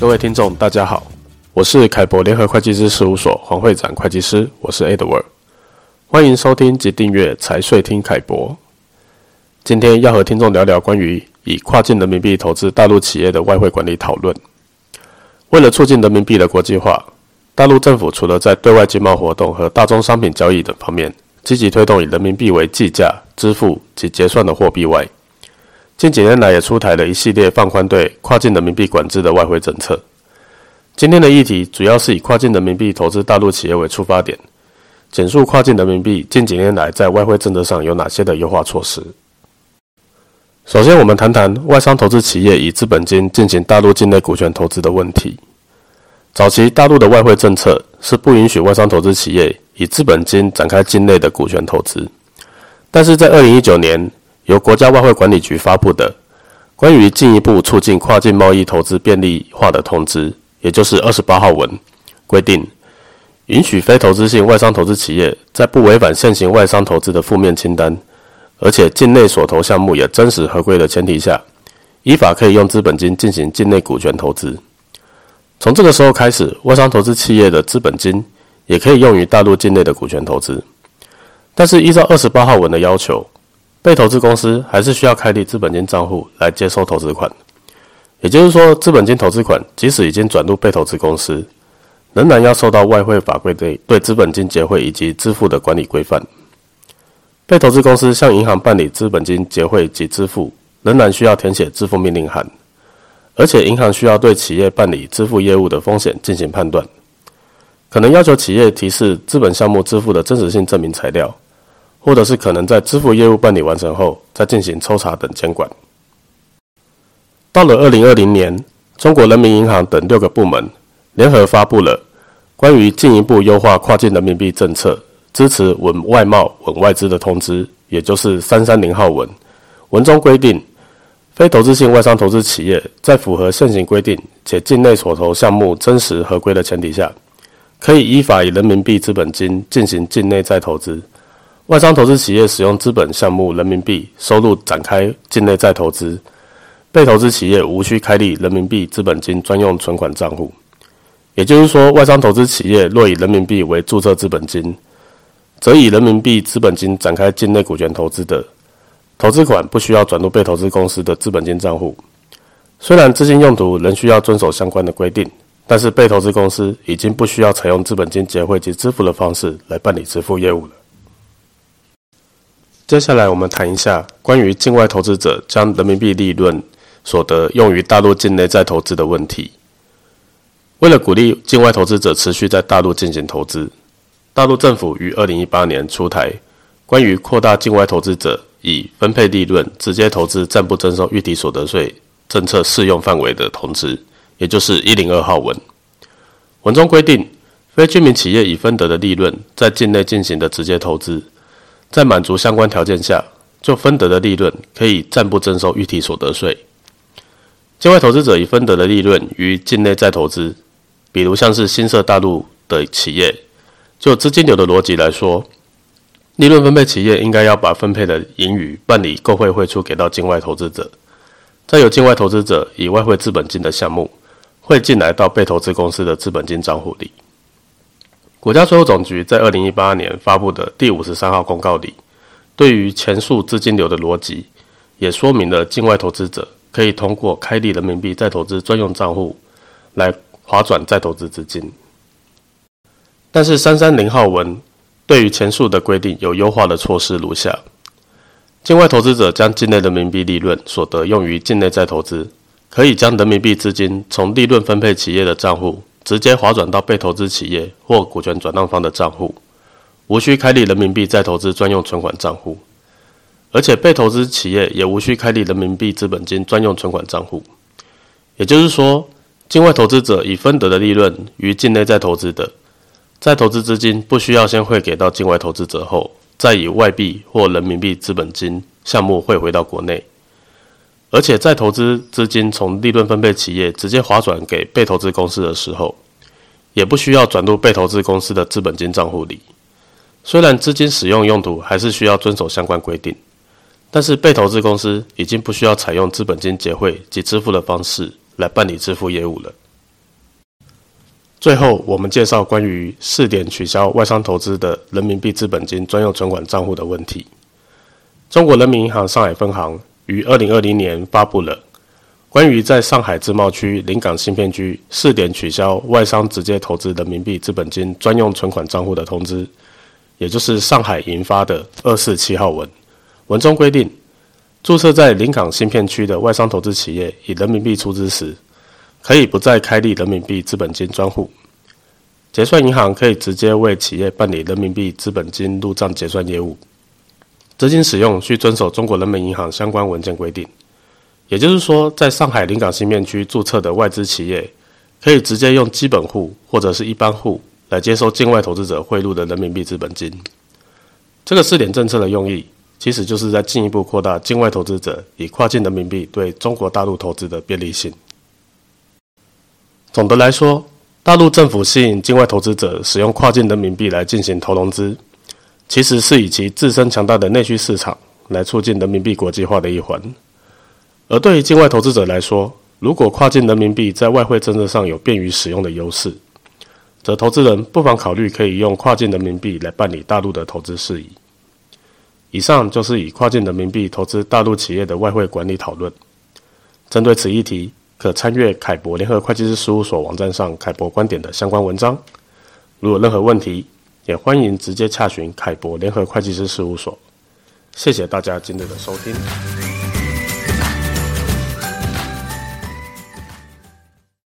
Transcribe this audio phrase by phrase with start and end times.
[0.00, 1.06] 各位听众，大家好，
[1.52, 5.24] 我是凯博联合会计师事务所黄会长会计师，我是 Edward，
[6.06, 8.56] 欢迎收听及订阅财税听凯博。
[9.62, 14.34] 今天要和听众聊聊关于以跨境人民币投资大陆企业的外汇管理讨论。
[15.50, 17.04] 为了促进人民币的国际化，
[17.54, 25.06] 大陆政府除了在对外经贸活动和大宗商品交易等方面积极推动以人民币为计价、支付及结算的货币外，
[26.00, 30.00] 近几年来也出台了一系列放宽对跨境人民币管制的外汇政策。
[30.96, 34.38] 今天的议题主要是以跨境人民币投资大陆企业为出发点，
[35.12, 39.02] 简述跨境人民币近几年来在外汇政策上有哪些的优化措施。
[40.64, 45.38] 首先，我们谈谈外商投资企业以资本金进行大陆境内股权投资的问题。
[46.32, 52.08] 早期大陆的外汇政策是不允许外商投资企业以资本金展开境内的股权投资，
[52.90, 54.10] 但是在二零一九年，
[54.50, 56.12] 由国家外汇管理局发布的
[56.74, 61.70] 关于进一步促进跨境贸易投资便利化的通知，也就是二十八号文，
[62.26, 62.66] 规定
[63.46, 67.96] 允许非投资性外商投资企业在不违反现行外商投资的负面清单，
[68.58, 71.40] 而且境内所投项目也真实合规的前提下，
[72.02, 74.58] 依法可以用资本金进行境内股权投资。
[75.60, 78.24] 从这个时候开始，外商投资企业的资本金
[78.66, 80.60] 也可以用于大陆境内的股权投资。
[81.54, 83.24] 但是，依照二十八号文的要求，
[83.82, 87.30] 被投资公司还是需要开立资本金账户来接收投资款。
[88.20, 91.42] 也就是说，资本金投资款即使已经转入被投资公司，
[92.12, 96.22] 仍然要受到外汇法规对对资本金结汇以及支付的管理规范。
[97.46, 102.46] 被投资公司向银行办理资本金结汇及支付，仍然需要填写支付命令函。
[103.34, 106.86] 而且，银行需要对企业办理支付业务的风险进行判断，
[107.88, 111.34] 可能要求企业提示资本项目支付的真实性证明材料，
[112.00, 115.70] 或者是可能在支付业务办理完成后再进行抽查等监管。
[117.52, 118.58] 到了二零二零年，
[118.96, 120.68] 中国人民银行等六个部门
[121.14, 122.00] 联合发布了
[122.56, 124.98] 关于进一步优化跨境人民币政策、
[125.32, 129.28] 支持稳外贸、稳外资的通知，也就是三三零号文，
[129.90, 130.60] 文中规定。
[131.32, 137.10] 非投资性外商投资企业在符合现行规定且境内所投项目真实合规的前提下，
[137.78, 141.00] 可以依法以人民币资本金进行境内再投资。
[141.70, 146.20] 外商投资企业使用资本项目人民币收入展开境内再投资，
[146.90, 150.52] 被投资企业无需开立人民币资本金专用存款账户。
[151.36, 154.76] 也就是说，外商投资企业若以人民币为注册资本金，
[155.60, 158.44] 则以人民币资本金展开境内股权投资的。
[159.16, 161.96] 投资款不需要转入被投资公司的资本金账户，
[162.80, 165.24] 虽然资金用途仍需要遵守相关的规定，
[165.68, 170.72] 但是被投资公司已经不需要采用资本金结汇及支付的方式来办理支付业务了。
[172.90, 176.60] 接下来我们谈一下关于境外投资者将人民币利润
[177.04, 179.52] 所得用于大陆境内再投资的问题。
[180.80, 183.70] 为了鼓励境外投资者持续在大陆进行投资，
[184.34, 186.32] 大陆政府于二零一八年出台
[186.84, 191.94] 关于扩大境外投资者以分配利润直接投资暂不征收预提所得税
[192.28, 193.96] 政策适用范围的通知，
[194.38, 195.56] 也就是一零二号文。
[196.62, 197.24] 文中规定，
[197.72, 201.22] 非居民企业已分得的利润在境内进行的直接投资，
[201.90, 203.22] 在满足相关条件下，
[203.60, 206.56] 就分得的利润可以暂不征收预提所得税。
[207.78, 210.54] 境外投资者已分得的利润于境内再投资，
[211.10, 213.34] 比如像是新设大陆的企业，
[213.98, 215.44] 就资金流的逻辑来说。
[216.36, 220.90] 利润分配企业应该要把分配的盈余办理购汇汇出给到境外投资者，
[221.66, 224.10] 再由境外投资者以外汇资本金的项目
[224.62, 227.10] 汇进来到被投资公司的资本金账户里。
[228.40, 231.94] 国家税务总局在二零一八年发布的第五十三号公告里，
[232.56, 234.46] 对于前述资金流的逻辑，
[234.98, 239.36] 也说明了境外投资者可以通过开立人民币再投资专用账户
[239.94, 240.12] 来
[240.42, 241.70] 划转再投资资金。
[243.30, 244.60] 但是三三零号文。
[245.06, 247.58] 对于前述的规定有优化的措施如下：
[248.62, 252.30] 境外投资者将境内人民币利润所得用于境内再投资，
[252.68, 259.32] 可以将人民币资金从利润分配企业的账户直接划转到被投资企业或股权转让方的账户，
[260.08, 262.58] 无需开立人民币再投资专用存款账户，
[263.52, 267.40] 而且被投资企业也无需开立人民币资本金专用存款账户。
[268.38, 269.08] 也就是说，
[269.48, 272.50] 境外投资者已分得的利润与境内再投资的。
[273.20, 280.02] 再投资资金不需要先汇给到境外投资者后，再以外币或人民币资本金项目汇回到国内，
[281.10, 285.94] 而且再投资资金从利润分配企业直接划转给被投资公司的时候，
[286.72, 289.40] 也不需要转入被投资公司的资本金账户里。
[290.22, 293.14] 虽然资金使用用途还是需要遵守相关规定，
[293.90, 299.52] 但是被投资公司已经不需要采用资本金结汇及支付的方式来办理支付业务了。
[301.40, 307.26] 最后，我们介绍关于试点取消外商投资的人民币资本金专用存款账户的问题。
[308.28, 309.80] 中国人民银行上海分行
[310.10, 311.56] 于二零二零年发布了
[312.28, 319.46] 关于在上海自贸区临港新片区试点取消外商直接投资人民币资本金专用存款账户的通知，
[320.18, 322.68] 也就是上海银发的二四七号文。
[323.28, 323.88] 文中规定，
[324.62, 328.36] 注册在临港新片区的外商投资企业以人民币出资时，
[329.02, 331.28] 可以不再开立人民币资本金专户，
[332.32, 336.56] 结算银行可以直接为企业办理人民币资本金入账结算业务。
[337.60, 340.48] 资金使用需遵守中国人民银行相关文件规定。
[341.28, 344.50] 也就是说，在上海临港新片区注册的外资企业，
[344.98, 350.10] 可以直接用基本户或者是一般户来接收境外投资者汇入的人民币资本金。
[351.22, 352.46] 这个试点政策的用意，
[352.78, 357.92] 其实就是在进一步扩大境外投资者以跨境人民币对中国大陆投资的便利性。
[359.92, 360.64] 总的来说，
[361.02, 364.96] 大陆政府吸引境外投资者使用跨境人民币来进行投融资，
[365.70, 367.96] 其实是以其自身强大的内需市场
[368.26, 370.02] 来促进人民币国际化的一环。
[371.06, 376.12] 而对于境外投资者来说，如果跨境人民币在外汇政策上有便于使用的优势，
[377.04, 381.06] 则投资人不妨考虑可以用跨境人民币来办理大陆的投资事宜。
[382.32, 385.92] 以上就是以跨境人民币投资大陆企业的外汇管理讨论。
[386.88, 391.96] 针对此议题，可参阅凯博联合会计师事务所网站上凯博观点的相关文章。
[392.80, 393.64] 如有任何问题，
[394.06, 396.98] 也欢迎直接洽询凯博联合会计师事务所。
[397.76, 399.59] 谢谢大家今日的收听。